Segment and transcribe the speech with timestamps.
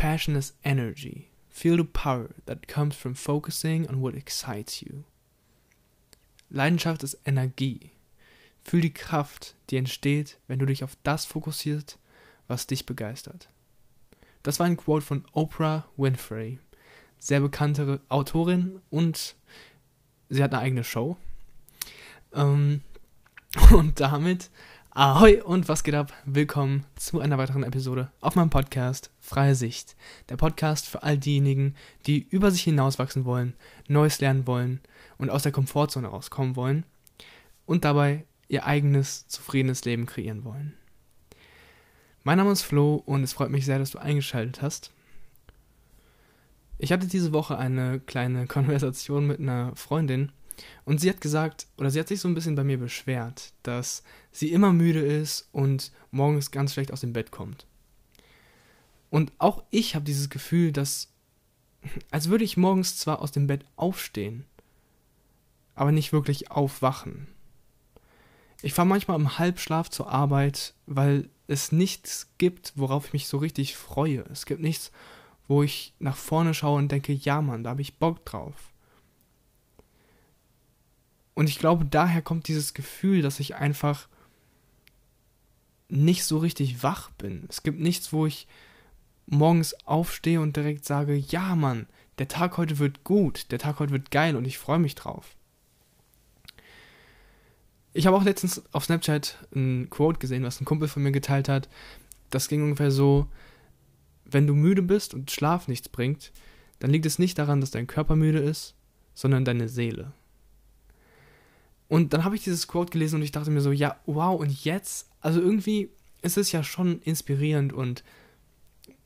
[0.00, 1.28] Passion is energy.
[1.50, 5.04] Feel the power that comes from focusing on what excites you.
[6.48, 7.90] Leidenschaft ist Energie.
[8.64, 11.98] Fühl die Kraft, die entsteht, wenn du dich auf das fokussierst,
[12.48, 13.50] was dich begeistert.
[14.42, 16.60] Das war ein Quote von Oprah Winfrey,
[17.18, 19.36] sehr bekannte Autorin und
[20.30, 21.18] sie hat eine eigene Show.
[22.32, 22.80] Ähm,
[23.70, 24.48] und damit
[24.92, 26.12] Ahoi und was geht ab?
[26.24, 29.94] Willkommen zu einer weiteren Episode auf meinem Podcast Freie Sicht.
[30.28, 31.76] Der Podcast für all diejenigen,
[32.08, 33.54] die über sich hinauswachsen wollen,
[33.86, 34.80] Neues lernen wollen
[35.16, 36.84] und aus der Komfortzone rauskommen wollen
[37.66, 40.74] und dabei ihr eigenes, zufriedenes Leben kreieren wollen.
[42.24, 44.90] Mein Name ist Flo und es freut mich sehr, dass du eingeschaltet hast.
[46.78, 50.32] Ich hatte diese Woche eine kleine Konversation mit einer Freundin
[50.84, 54.02] und sie hat gesagt, oder sie hat sich so ein bisschen bei mir beschwert, dass
[54.32, 57.66] sie immer müde ist und morgens ganz schlecht aus dem Bett kommt.
[59.10, 61.08] Und auch ich habe dieses Gefühl, dass,
[62.10, 64.44] als würde ich morgens zwar aus dem Bett aufstehen,
[65.74, 67.26] aber nicht wirklich aufwachen.
[68.62, 73.38] Ich fahre manchmal im Halbschlaf zur Arbeit, weil es nichts gibt, worauf ich mich so
[73.38, 74.24] richtig freue.
[74.30, 74.92] Es gibt nichts,
[75.48, 78.69] wo ich nach vorne schaue und denke, ja Mann, da habe ich Bock drauf.
[81.40, 84.08] Und ich glaube, daher kommt dieses Gefühl, dass ich einfach
[85.88, 87.46] nicht so richtig wach bin.
[87.48, 88.46] Es gibt nichts, wo ich
[89.24, 91.86] morgens aufstehe und direkt sage, ja Mann,
[92.18, 95.34] der Tag heute wird gut, der Tag heute wird geil und ich freue mich drauf.
[97.94, 101.48] Ich habe auch letztens auf Snapchat ein Quote gesehen, was ein Kumpel von mir geteilt
[101.48, 101.70] hat.
[102.28, 103.28] Das ging ungefähr so,
[104.26, 106.32] wenn du müde bist und Schlaf nichts bringt,
[106.80, 108.74] dann liegt es nicht daran, dass dein Körper müde ist,
[109.14, 110.12] sondern deine Seele.
[111.90, 114.64] Und dann habe ich dieses Quote gelesen und ich dachte mir so, ja, wow, und
[114.64, 115.10] jetzt?
[115.20, 115.90] Also irgendwie
[116.22, 118.04] ist es ja schon inspirierend und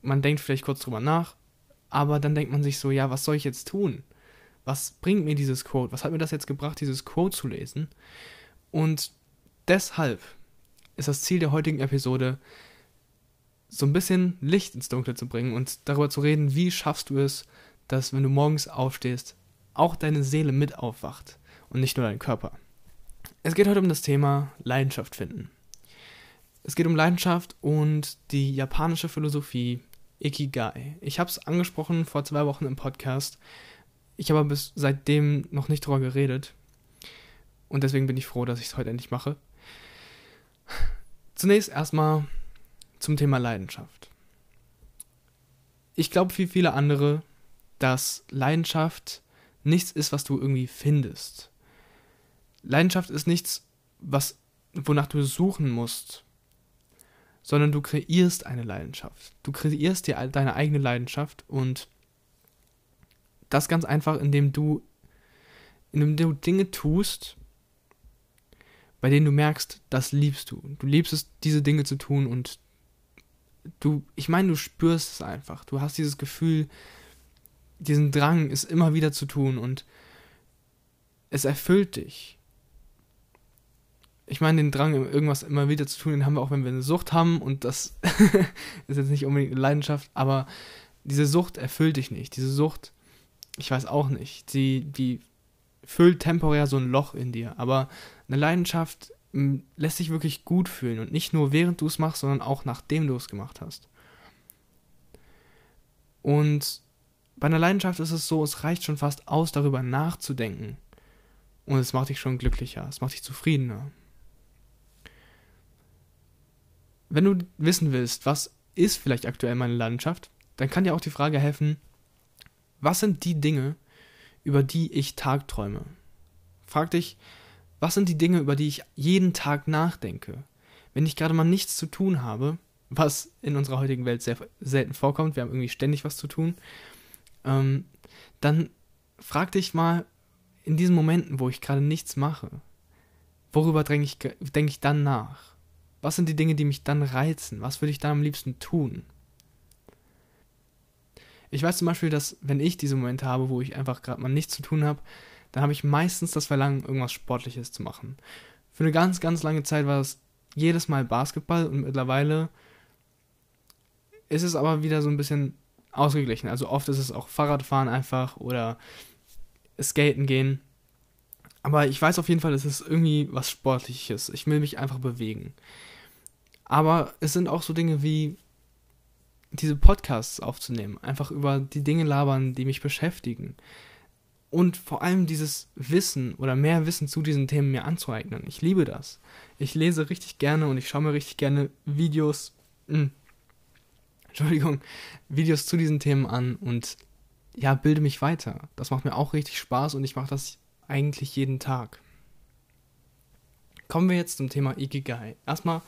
[0.03, 1.35] man denkt vielleicht kurz drüber nach,
[1.89, 4.03] aber dann denkt man sich so, ja, was soll ich jetzt tun?
[4.65, 5.93] Was bringt mir dieses Quote?
[5.93, 7.87] Was hat mir das jetzt gebracht, dieses Quote zu lesen?
[8.69, 9.11] Und
[9.67, 10.21] deshalb
[10.95, 12.37] ist das Ziel der heutigen Episode,
[13.67, 17.17] so ein bisschen Licht ins Dunkle zu bringen und darüber zu reden, wie schaffst du
[17.17, 17.45] es,
[17.87, 19.35] dass wenn du morgens aufstehst,
[19.73, 21.39] auch deine Seele mit aufwacht
[21.69, 22.51] und nicht nur dein Körper.
[23.45, 25.51] Es geht heute um das Thema Leidenschaft finden.
[26.63, 29.83] Es geht um Leidenschaft und die japanische Philosophie
[30.17, 30.97] Ikigai.
[30.99, 33.37] Ich habe es angesprochen vor zwei Wochen im Podcast.
[34.17, 36.55] Ich habe bis seitdem noch nicht drüber geredet.
[37.69, 39.35] Und deswegen bin ich froh, dass ich es heute endlich mache.
[41.35, 42.25] Zunächst erstmal
[42.97, 44.09] zum Thema Leidenschaft.
[45.93, 47.21] Ich glaube wie viele andere,
[47.77, 49.21] dass Leidenschaft
[49.63, 51.51] nichts ist, was du irgendwie findest.
[52.65, 53.65] Leidenschaft ist nichts,
[53.99, 54.37] was,
[54.73, 56.23] wonach du suchen musst,
[57.43, 59.33] sondern du kreierst eine Leidenschaft.
[59.43, 61.87] Du kreierst dir deine eigene Leidenschaft und
[63.49, 64.81] das ganz einfach, indem du,
[65.91, 67.37] indem du Dinge tust,
[68.99, 70.61] bei denen du merkst, das liebst du.
[70.79, 72.57] Du liebst es, diese Dinge zu tun und
[73.79, 75.63] du, ich meine, du spürst es einfach.
[75.65, 76.67] Du hast dieses Gefühl,
[77.77, 79.85] diesen Drang, es immer wieder zu tun und
[81.29, 82.39] es erfüllt dich
[84.27, 86.71] ich meine, den Drang, irgendwas immer wieder zu tun, den haben wir auch, wenn wir
[86.71, 87.97] eine Sucht haben und das
[88.87, 90.47] ist jetzt nicht unbedingt eine Leidenschaft, aber
[91.03, 92.35] diese Sucht erfüllt dich nicht.
[92.35, 92.91] Diese Sucht,
[93.57, 95.19] ich weiß auch nicht, die, die
[95.83, 97.89] füllt temporär so ein Loch in dir, aber
[98.27, 99.13] eine Leidenschaft
[99.75, 103.05] lässt sich wirklich gut fühlen und nicht nur während du es machst, sondern auch nachdem
[103.05, 103.89] du es gemacht hast.
[106.21, 106.81] Und
[107.35, 110.77] bei einer Leidenschaft ist es so, es reicht schon fast aus, darüber nachzudenken.
[111.65, 113.91] Und es macht dich schon glücklicher, es macht dich zufriedener.
[117.09, 121.09] Wenn du wissen willst, was ist vielleicht aktuell meine Leidenschaft, dann kann dir auch die
[121.09, 121.77] Frage helfen,
[122.81, 123.75] was sind die Dinge,
[124.43, 125.81] über die ich tagträume?
[126.67, 127.17] Frag dich,
[127.79, 130.43] was sind die Dinge, über die ich jeden Tag nachdenke?
[130.93, 132.57] Wenn ich gerade mal nichts zu tun habe,
[132.89, 136.55] was in unserer heutigen Welt sehr selten vorkommt, wir haben irgendwie ständig was zu tun,
[137.43, 137.85] ähm,
[138.39, 138.69] dann
[139.19, 140.05] frag dich mal
[140.63, 142.49] in diesen Momenten, wo ich gerade nichts mache,
[143.51, 144.17] worüber denke ich,
[144.51, 145.54] denk ich dann nach?
[146.05, 147.61] Was sind die Dinge, die mich dann reizen?
[147.61, 149.01] Was würde ich dann am liebsten tun?
[151.49, 154.29] Ich weiß zum Beispiel, dass wenn ich diese Momente habe, wo ich einfach gerade mal
[154.29, 154.99] nichts zu tun habe,
[155.51, 158.17] dann habe ich meistens das Verlangen, irgendwas Sportliches zu machen.
[158.71, 160.19] Für eine ganz, ganz lange Zeit war es
[160.53, 162.49] jedes Mal Basketball und mittlerweile
[164.29, 165.57] ist es aber wieder so ein bisschen
[165.91, 166.49] ausgeglichen.
[166.49, 168.77] Also oft ist es auch Fahrradfahren einfach oder
[169.81, 170.61] Skaten gehen.
[171.63, 174.29] Aber ich weiß auf jeden Fall, es ist irgendwie was Sportliches.
[174.29, 175.55] Ich will mich einfach bewegen.
[176.65, 178.37] Aber es sind auch so Dinge wie
[179.51, 183.55] diese Podcasts aufzunehmen, einfach über die Dinge labern, die mich beschäftigen.
[184.49, 188.43] Und vor allem dieses Wissen oder mehr Wissen zu diesen Themen mir anzueignen.
[188.47, 189.19] Ich liebe das.
[189.57, 192.53] Ich lese richtig gerne und ich schaue mir richtig gerne Videos,
[192.87, 193.11] mh, hm,
[194.27, 194.81] Entschuldigung,
[195.29, 196.97] Videos zu diesen Themen an und
[197.55, 198.67] ja, bilde mich weiter.
[198.75, 200.57] Das macht mir auch richtig Spaß und ich mache das
[200.87, 201.99] eigentlich jeden Tag.
[203.87, 205.35] Kommen wir jetzt zum Thema Ikigai.
[205.45, 205.81] Erstmal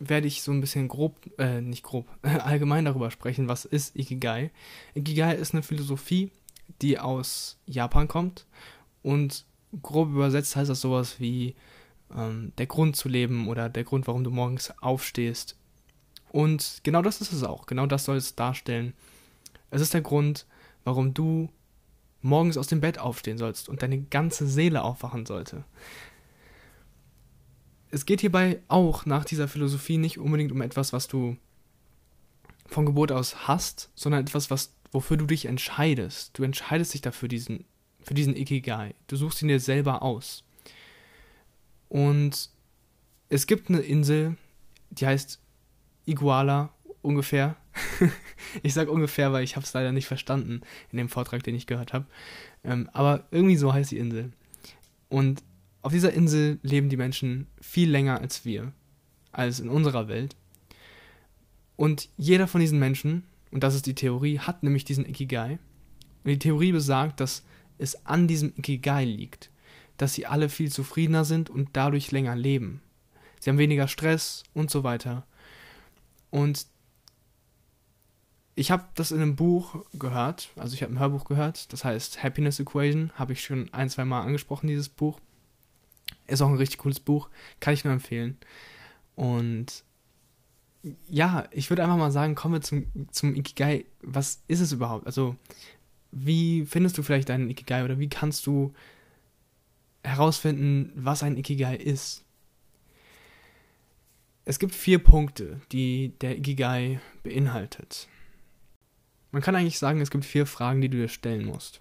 [0.00, 4.50] werde ich so ein bisschen grob, äh, nicht grob, allgemein darüber sprechen, was ist Ikigai.
[4.94, 6.32] Ikigai ist eine Philosophie,
[6.80, 8.46] die aus Japan kommt
[9.02, 9.44] und
[9.82, 11.54] grob übersetzt heißt das sowas wie
[12.16, 15.56] ähm, der Grund zu leben oder der Grund, warum du morgens aufstehst.
[16.32, 18.94] Und genau das ist es auch, genau das soll es darstellen.
[19.70, 20.46] Es ist der Grund,
[20.84, 21.50] warum du
[22.22, 25.64] morgens aus dem Bett aufstehen sollst und deine ganze Seele aufwachen sollte
[27.90, 31.36] es geht hierbei auch nach dieser Philosophie nicht unbedingt um etwas, was du
[32.66, 36.38] von Geburt aus hast, sondern etwas, was, wofür du dich entscheidest.
[36.38, 37.64] Du entscheidest dich dafür, diesen,
[38.02, 38.94] für diesen Ikigai.
[39.08, 40.44] Du suchst ihn dir selber aus.
[41.88, 42.50] Und
[43.28, 44.36] es gibt eine Insel,
[44.90, 45.40] die heißt
[46.06, 46.70] Iguala
[47.02, 47.56] ungefähr.
[48.62, 50.60] ich sage ungefähr, weil ich habe es leider nicht verstanden
[50.92, 52.06] in dem Vortrag, den ich gehört habe.
[52.62, 54.32] Ähm, aber irgendwie so heißt die Insel.
[55.08, 55.42] Und
[55.82, 58.72] auf dieser Insel leben die Menschen viel länger als wir,
[59.32, 60.36] als in unserer Welt.
[61.76, 65.58] Und jeder von diesen Menschen, und das ist die Theorie, hat nämlich diesen Ikigai.
[66.22, 67.44] Und die Theorie besagt, dass
[67.78, 69.50] es an diesem Ikigai liegt,
[69.96, 72.82] dass sie alle viel zufriedener sind und dadurch länger leben.
[73.40, 75.26] Sie haben weniger Stress und so weiter.
[76.28, 76.66] Und
[78.54, 82.22] ich habe das in einem Buch gehört, also ich habe ein Hörbuch gehört, das heißt
[82.22, 85.18] Happiness Equation, habe ich schon ein, zwei Mal angesprochen, dieses Buch.
[86.30, 87.28] Ist auch ein richtig cooles Buch,
[87.58, 88.38] kann ich nur empfehlen.
[89.16, 89.84] Und
[91.08, 93.84] ja, ich würde einfach mal sagen, kommen wir zum, zum Ikigai.
[94.02, 95.06] Was ist es überhaupt?
[95.06, 95.36] Also,
[96.12, 98.72] wie findest du vielleicht deinen Ikigai oder wie kannst du
[100.02, 102.24] herausfinden, was ein Ikigai ist?
[104.44, 108.08] Es gibt vier Punkte, die der Ikigai beinhaltet.
[109.32, 111.80] Man kann eigentlich sagen, es gibt vier Fragen, die du dir stellen musst.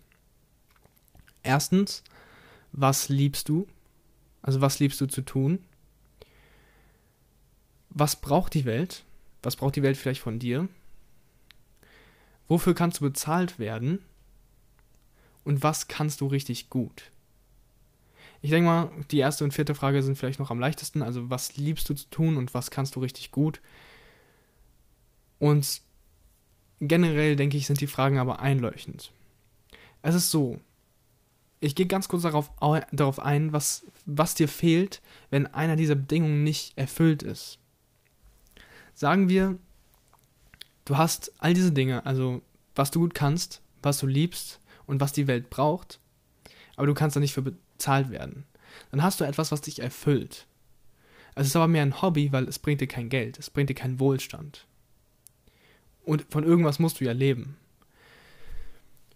[1.42, 2.04] Erstens,
[2.72, 3.68] was liebst du?
[4.42, 5.60] Also was liebst du zu tun?
[7.90, 9.04] Was braucht die Welt?
[9.42, 10.68] Was braucht die Welt vielleicht von dir?
[12.48, 14.00] Wofür kannst du bezahlt werden?
[15.44, 17.12] Und was kannst du richtig gut?
[18.42, 21.02] Ich denke mal, die erste und vierte Frage sind vielleicht noch am leichtesten.
[21.02, 23.62] Also was liebst du zu tun und was kannst du richtig gut?
[25.40, 25.82] Und
[26.80, 29.12] generell denke ich, sind die Fragen aber einleuchtend.
[30.02, 30.60] Es ist so,
[31.60, 32.52] ich gehe ganz kurz darauf,
[32.92, 37.60] darauf ein, was, was dir fehlt, wenn einer dieser Bedingungen nicht erfüllt ist.
[38.94, 39.58] Sagen wir,
[40.86, 42.42] du hast all diese Dinge, also
[42.76, 46.00] was du gut kannst, was du liebst und was die Welt braucht,
[46.76, 48.46] aber du kannst da nicht für bezahlt werden.
[48.92, 50.48] Dann hast du etwas, was dich erfüllt.
[51.36, 53.76] Es ist aber mehr ein Hobby, weil es bringt dir kein Geld, es bringt dir
[53.76, 54.66] keinen Wohlstand.
[56.04, 57.58] Und von irgendwas musst du ja leben.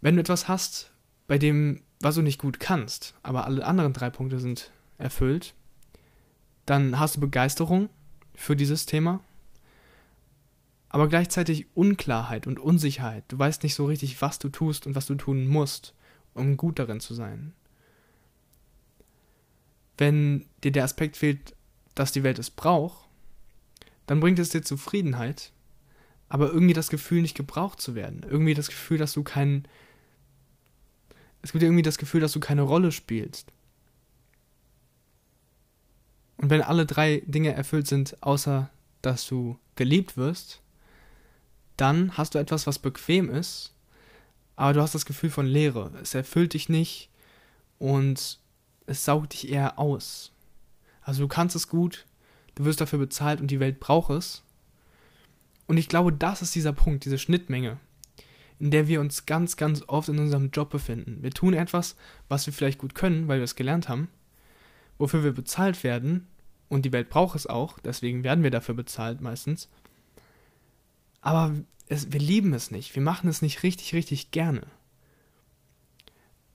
[0.02, 0.92] Wenn du etwas hast,
[1.28, 5.54] bei dem was du nicht gut kannst, aber alle anderen drei Punkte sind erfüllt,
[6.66, 7.90] dann hast du Begeisterung
[8.36, 9.22] für dieses Thema,
[10.90, 13.24] aber gleichzeitig Unklarheit und Unsicherheit.
[13.30, 15.94] Du weißt nicht so richtig, was du tust und was du tun musst,
[16.34, 17.54] um gut darin zu sein.
[19.98, 21.56] Wenn dir der Aspekt fehlt,
[21.96, 23.08] dass die Welt es braucht,
[24.08, 25.52] dann bringt es dir Zufriedenheit,
[26.28, 28.26] aber irgendwie das Gefühl, nicht gebraucht zu werden.
[28.28, 29.68] Irgendwie das Gefühl, dass du keinen
[31.44, 33.52] es gibt irgendwie das Gefühl, dass du keine Rolle spielst.
[36.38, 38.70] Und wenn alle drei Dinge erfüllt sind, außer
[39.02, 40.62] dass du geliebt wirst,
[41.78, 43.74] dann hast du etwas, was bequem ist,
[44.56, 45.92] aber du hast das Gefühl von Leere.
[46.02, 47.10] Es erfüllt dich nicht
[47.78, 48.40] und
[48.86, 50.32] es saugt dich eher aus.
[51.02, 52.06] Also du kannst es gut,
[52.56, 54.44] du wirst dafür bezahlt und die Welt braucht es.
[55.68, 57.80] Und ich glaube, das ist dieser Punkt, diese Schnittmenge
[58.60, 61.18] in der wir uns ganz, ganz oft in unserem Job befinden.
[61.22, 61.96] Wir tun etwas,
[62.28, 64.10] was wir vielleicht gut können, weil wir es gelernt haben,
[64.98, 66.28] wofür wir bezahlt werden,
[66.74, 69.70] und die Welt braucht es auch, deswegen werden wir dafür bezahlt meistens.
[71.22, 71.54] Aber
[71.88, 74.64] es, wir lieben es nicht, wir machen es nicht richtig, richtig gerne.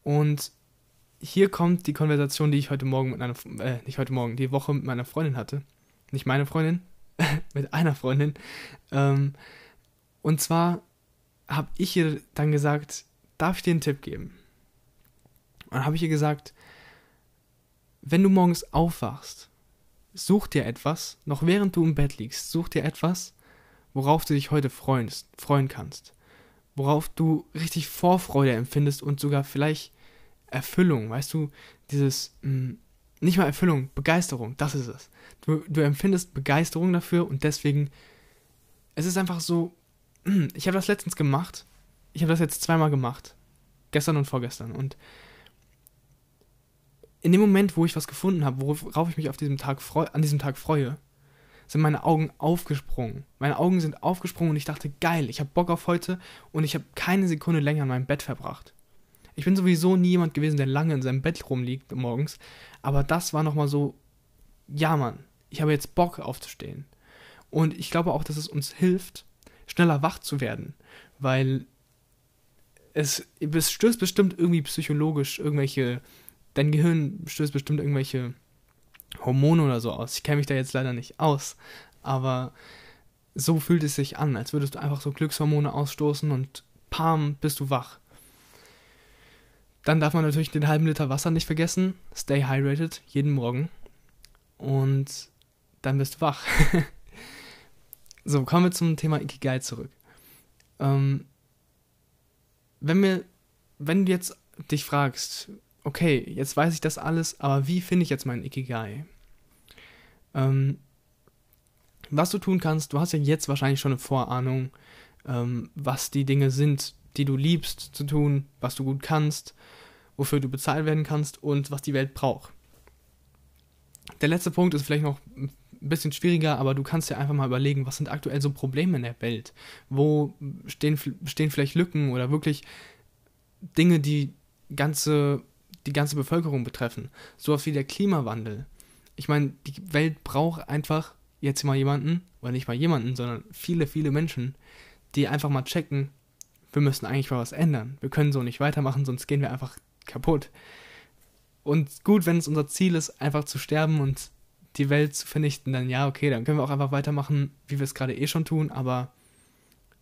[0.02, 0.50] Und
[1.20, 4.50] hier kommt die Konversation, die ich heute Morgen mit einer, äh, nicht heute Morgen, die
[4.50, 5.62] Woche mit meiner Freundin hatte.
[6.10, 6.82] Nicht meine Freundin,
[7.54, 8.34] mit einer Freundin.
[8.90, 9.34] Ähm,
[10.22, 10.82] und zwar
[11.48, 13.04] habe ich ihr dann gesagt,
[13.38, 14.34] darf ich dir einen Tipp geben?
[15.64, 16.54] Und dann habe ich ihr gesagt,
[18.02, 19.50] wenn du morgens aufwachst,
[20.14, 23.34] such dir etwas, noch während du im Bett liegst, such dir etwas,
[23.94, 26.12] worauf du dich heute freust, freuen kannst.
[26.74, 29.92] Worauf du richtig Vorfreude empfindest und sogar vielleicht
[30.46, 31.50] Erfüllung, weißt du,
[31.90, 32.78] dieses, mh, hm,
[33.20, 35.10] nicht mal Erfüllung, Begeisterung, das ist es.
[35.40, 37.90] Du, du empfindest Begeisterung dafür und deswegen,
[38.94, 39.74] es ist einfach so,
[40.54, 41.66] ich habe das letztens gemacht,
[42.12, 43.34] ich habe das jetzt zweimal gemacht,
[43.90, 44.96] gestern und vorgestern und
[47.20, 50.06] in dem Moment, wo ich was gefunden habe, worauf ich mich auf diesem Tag freu,
[50.12, 50.96] an diesem Tag freue,
[51.66, 53.24] sind meine Augen aufgesprungen.
[53.38, 56.18] Meine Augen sind aufgesprungen und ich dachte, geil, ich habe Bock auf heute
[56.52, 58.72] und ich habe keine Sekunde länger in meinem Bett verbracht.
[59.34, 62.38] Ich bin sowieso nie jemand gewesen, der lange in seinem Bett rumliegt morgens,
[62.82, 63.94] aber das war nochmal so,
[64.68, 66.86] ja Mann, ich habe jetzt Bock aufzustehen.
[67.50, 69.24] Und ich glaube auch, dass es uns hilft,
[69.68, 70.74] schneller wach zu werden,
[71.18, 71.66] weil
[72.94, 76.00] es, es stößt bestimmt irgendwie psychologisch irgendwelche,
[76.54, 78.34] dein Gehirn stößt bestimmt irgendwelche
[79.24, 80.16] Hormone oder so aus.
[80.16, 81.56] Ich kenne mich da jetzt leider nicht aus,
[82.02, 82.52] aber
[83.34, 87.60] so fühlt es sich an, als würdest du einfach so Glückshormone ausstoßen und pam, bist
[87.60, 88.00] du wach.
[89.84, 91.94] Dann darf man natürlich den halben Liter Wasser nicht vergessen.
[92.14, 93.68] Stay hydrated, jeden Morgen.
[94.58, 95.28] Und
[95.82, 96.44] dann bist du wach.
[98.28, 99.90] so, kommen wir zum Thema Ikigai zurück.
[100.78, 101.24] Ähm,
[102.80, 103.24] wenn wir,
[103.78, 104.36] wenn du jetzt
[104.70, 105.48] dich fragst,
[105.82, 109.06] okay, jetzt weiß ich das alles, aber wie finde ich jetzt meinen Ikigai?
[110.34, 110.76] Ähm,
[112.10, 114.72] was du tun kannst, du hast ja jetzt wahrscheinlich schon eine Vorahnung,
[115.26, 119.54] ähm, was die Dinge sind, die du liebst zu tun, was du gut kannst,
[120.18, 122.52] wofür du bezahlt werden kannst und was die Welt braucht.
[124.20, 125.18] Der letzte Punkt ist vielleicht noch
[125.80, 128.96] ein bisschen schwieriger, aber du kannst dir einfach mal überlegen, was sind aktuell so Probleme
[128.96, 129.52] in der Welt?
[129.88, 130.34] Wo
[130.66, 132.62] stehen, stehen vielleicht Lücken oder wirklich
[133.76, 134.32] Dinge, die
[134.74, 135.42] ganze
[135.88, 137.08] die ganze Bevölkerung betreffen.
[137.36, 138.66] Sowas wie der Klimawandel.
[139.16, 143.86] Ich meine, die Welt braucht einfach jetzt mal jemanden, oder nicht mal jemanden, sondern viele,
[143.86, 144.54] viele Menschen,
[145.14, 146.10] die einfach mal checken,
[146.72, 147.96] wir müssen eigentlich mal was ändern.
[148.00, 150.50] Wir können so nicht weitermachen, sonst gehen wir einfach kaputt.
[151.64, 154.30] Und gut, wenn es unser Ziel ist, einfach zu sterben und
[154.78, 157.84] die Welt zu vernichten, dann ja, okay, dann können wir auch einfach weitermachen, wie wir
[157.84, 159.12] es gerade eh schon tun, aber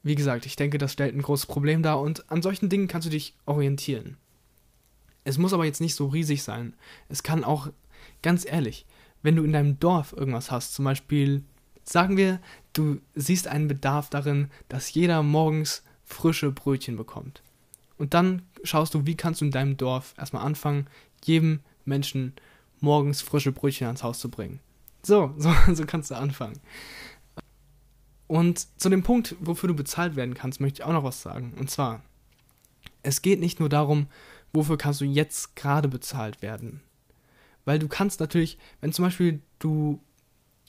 [0.03, 3.07] wie gesagt, ich denke, das stellt ein großes Problem dar und an solchen Dingen kannst
[3.07, 4.17] du dich orientieren.
[5.25, 6.75] Es muss aber jetzt nicht so riesig sein.
[7.09, 7.69] Es kann auch,
[8.23, 8.87] ganz ehrlich,
[9.23, 11.43] wenn du in deinem Dorf irgendwas hast, zum Beispiel,
[11.83, 12.41] sagen wir,
[12.73, 17.43] du siehst einen Bedarf darin, dass jeder morgens frische Brötchen bekommt.
[17.99, 20.87] Und dann schaust du, wie kannst du in deinem Dorf erstmal anfangen,
[21.25, 22.35] jedem Menschen
[22.81, 24.61] morgens frische Brötchen ans Haus zu bringen.
[25.07, 26.59] So, so, so kannst du anfangen.
[28.27, 31.55] Und zu dem Punkt, wofür du bezahlt werden kannst, möchte ich auch noch was sagen.
[31.59, 32.03] Und zwar,
[33.05, 34.09] es geht nicht nur darum,
[34.53, 36.81] wofür kannst du jetzt gerade bezahlt werden?
[37.65, 40.01] Weil du kannst natürlich, wenn zum Beispiel du,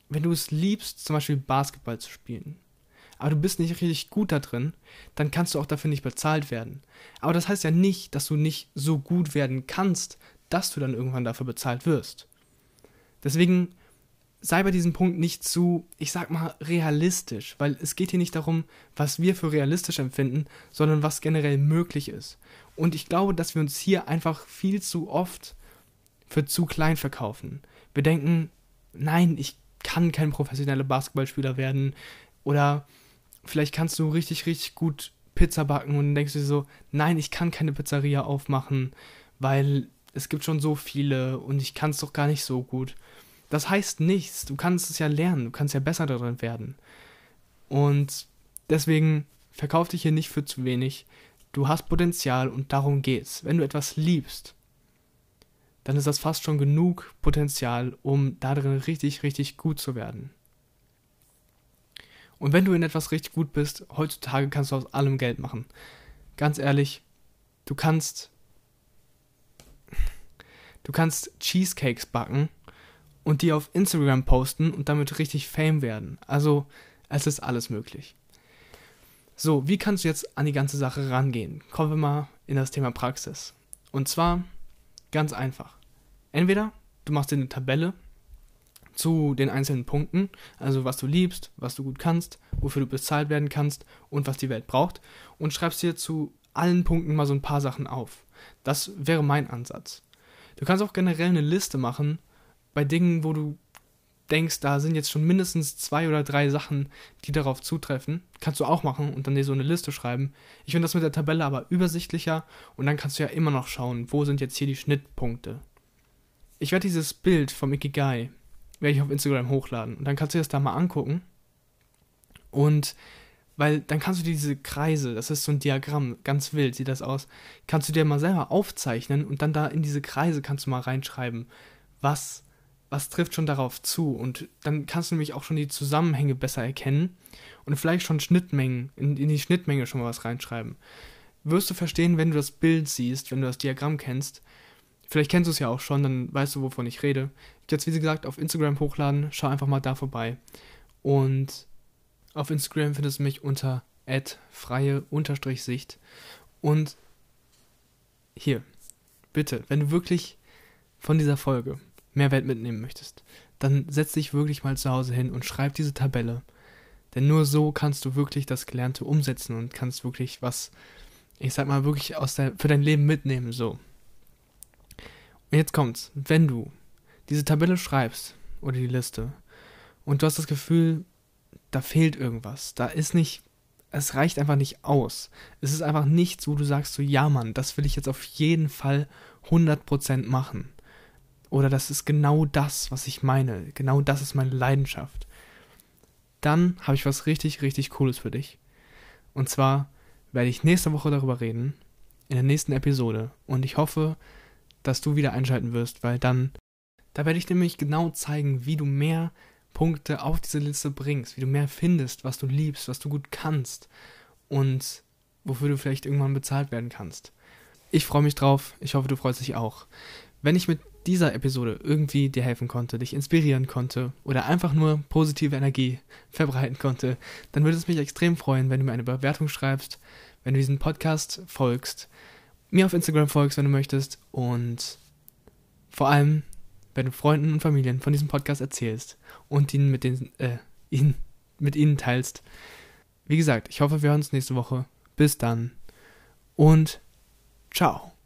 [0.10, 2.58] wenn du es liebst, zum Beispiel Basketball zu spielen,
[3.17, 4.74] aber du bist nicht richtig gut da drin,
[5.15, 6.84] dann kannst du auch dafür nicht bezahlt werden.
[7.22, 10.94] Aber das heißt ja nicht, dass du nicht so gut werden kannst, dass du dann
[10.94, 12.27] irgendwann dafür bezahlt wirst.
[13.24, 13.74] Deswegen
[14.41, 18.36] sei bei diesem Punkt nicht zu, ich sag mal, realistisch, weil es geht hier nicht
[18.36, 18.65] darum,
[18.96, 22.38] was wir für realistisch empfinden, sondern was generell möglich ist.
[22.75, 25.56] Und ich glaube, dass wir uns hier einfach viel zu oft
[26.27, 27.62] für zu klein verkaufen.
[27.94, 28.51] Wir denken,
[28.94, 31.96] nein, ich kann kein professioneller Basketballspieler werden.
[32.44, 32.88] Oder
[33.46, 37.32] vielleicht kannst du richtig, richtig gut Pizza backen und denkst du dir so, nein, ich
[37.32, 38.94] kann keine Pizzeria aufmachen,
[39.39, 42.96] weil es gibt schon so viele und ich kann es doch gar nicht so gut.
[43.50, 44.46] Das heißt nichts.
[44.46, 46.75] Du kannst es ja lernen, du kannst ja besser darin werden.
[47.70, 48.27] Und
[48.70, 51.06] deswegen verkauf dich hier nicht für zu wenig.
[51.51, 53.44] Du hast Potenzial und darum geht's.
[53.44, 54.54] Wenn du etwas liebst,
[55.84, 60.32] dann ist das fast schon genug Potenzial, um darin richtig, richtig gut zu werden.
[62.39, 65.66] Und wenn du in etwas richtig gut bist, heutzutage kannst du aus allem Geld machen.
[66.36, 67.01] Ganz ehrlich,
[67.66, 68.30] du kannst
[70.84, 72.50] du kannst Cheesecakes backen
[73.28, 76.18] und die auf Instagram posten und damit richtig Fame werden.
[76.28, 76.66] Also,
[77.10, 78.16] es ist alles möglich.
[79.36, 81.62] So, wie kannst du jetzt an die ganze Sache rangehen?
[81.70, 83.54] Kommen wir mal in das Thema Praxis.
[83.92, 84.46] Und zwar
[85.12, 85.76] ganz einfach.
[86.32, 86.72] Entweder
[87.04, 87.92] du machst dir eine Tabelle
[88.94, 93.28] zu den einzelnen Punkten, also was du liebst, was du gut kannst, wofür du bezahlt
[93.28, 95.02] werden kannst und was die Welt braucht,
[95.38, 98.24] und schreibst dir zu allen Punkten mal so ein paar Sachen auf.
[98.64, 100.02] Das wäre mein Ansatz.
[100.56, 102.20] Du kannst auch generell eine Liste machen
[102.78, 103.58] bei Dingen, wo du
[104.30, 106.90] denkst, da sind jetzt schon mindestens zwei oder drei Sachen,
[107.26, 110.32] die darauf zutreffen, kannst du auch machen und dann dir so eine Liste schreiben.
[110.68, 113.68] Ich finde das mit der Tabelle aber übersichtlicher und dann kannst du ja immer noch
[113.68, 115.60] schauen, wo sind jetzt hier die Schnittpunkte.
[116.60, 118.30] Ich werde dieses Bild vom Ikigai,
[118.80, 121.24] werde ich auf Instagram hochladen und dann kannst du das da mal angucken
[122.52, 122.96] Und
[123.56, 126.90] weil dann kannst du dir diese Kreise, das ist so ein Diagramm, ganz wild sieht
[126.90, 127.28] das aus,
[127.66, 130.82] kannst du dir mal selber aufzeichnen und dann da in diese Kreise kannst du mal
[130.82, 131.48] reinschreiben,
[132.02, 132.44] was,
[132.89, 134.12] was trifft schon darauf zu.
[134.15, 137.17] Und dann kannst du nämlich auch schon die Zusammenhänge besser erkennen
[137.65, 140.75] und vielleicht schon Schnittmengen, in, in die Schnittmenge schon mal was reinschreiben.
[141.44, 144.41] Wirst du verstehen, wenn du das Bild siehst, wenn du das Diagramm kennst.
[145.10, 147.29] Vielleicht kennst du es ja auch schon, dann weißt du, wovon ich rede.
[147.65, 150.38] Ich jetzt, wie gesagt, auf Instagram hochladen, schau einfach mal da vorbei.
[151.01, 151.67] Und
[152.34, 153.84] auf Instagram findest du mich unter
[154.50, 156.00] freie-sicht.
[156.62, 156.98] Und
[158.36, 158.63] hier,
[159.34, 160.38] bitte, wenn du wirklich
[161.00, 161.79] von dieser Folge
[162.18, 163.24] Mehrwert mitnehmen möchtest,
[163.60, 166.42] dann setz dich wirklich mal zu Hause hin und schreib diese Tabelle.
[167.16, 170.72] Denn nur so kannst du wirklich das Gelernte umsetzen und kannst wirklich was,
[171.40, 173.80] ich sag mal, wirklich aus der, für dein Leben mitnehmen, so.
[175.50, 176.72] Und jetzt kommt's, wenn du
[177.30, 179.32] diese Tabelle schreibst oder die Liste
[180.06, 181.06] und du hast das Gefühl,
[181.72, 182.76] da fehlt irgendwas.
[182.76, 183.44] Da ist nicht,
[183.92, 185.30] es reicht einfach nicht aus.
[185.62, 188.24] Es ist einfach nichts, wo du sagst so, ja Mann, das will ich jetzt auf
[188.24, 189.08] jeden Fall
[189.50, 190.70] 100% machen.
[191.50, 193.72] Oder das ist genau das, was ich meine.
[193.74, 195.27] Genau das ist meine Leidenschaft.
[196.42, 198.60] Dann habe ich was richtig, richtig Cooles für dich.
[199.34, 199.89] Und zwar
[200.32, 201.74] werde ich nächste Woche darüber reden,
[202.27, 203.32] in der nächsten Episode.
[203.46, 204.18] Und ich hoffe,
[204.84, 206.51] dass du wieder einschalten wirst, weil dann,
[207.13, 209.32] da werde ich nämlich genau zeigen, wie du mehr
[209.74, 213.32] Punkte auf diese Liste bringst, wie du mehr findest, was du liebst, was du gut
[213.32, 213.89] kannst
[214.50, 215.04] und
[215.44, 217.32] wofür du vielleicht irgendwann bezahlt werden kannst.
[217.92, 219.88] Ich freue mich drauf, ich hoffe, du freust dich auch.
[220.42, 225.02] Wenn ich mit dieser Episode irgendwie dir helfen konnte, dich inspirieren konnte oder einfach nur
[225.10, 226.00] positive Energie
[226.32, 227.18] verbreiten konnte,
[227.54, 230.00] dann würde es mich extrem freuen, wenn du mir eine Bewertung schreibst,
[230.44, 232.10] wenn du diesen Podcast folgst,
[232.70, 234.98] mir auf Instagram folgst, wenn du möchtest und
[235.90, 236.44] vor allem
[236.94, 239.18] wenn du Freunden und Familien von diesem Podcast erzählst
[239.50, 240.58] und ihn mit, den, äh,
[240.90, 241.14] ihn,
[241.60, 242.42] mit ihnen teilst.
[243.28, 244.86] Wie gesagt, ich hoffe, wir hören uns nächste Woche.
[245.16, 245.72] Bis dann
[246.56, 247.00] und
[247.72, 248.17] ciao.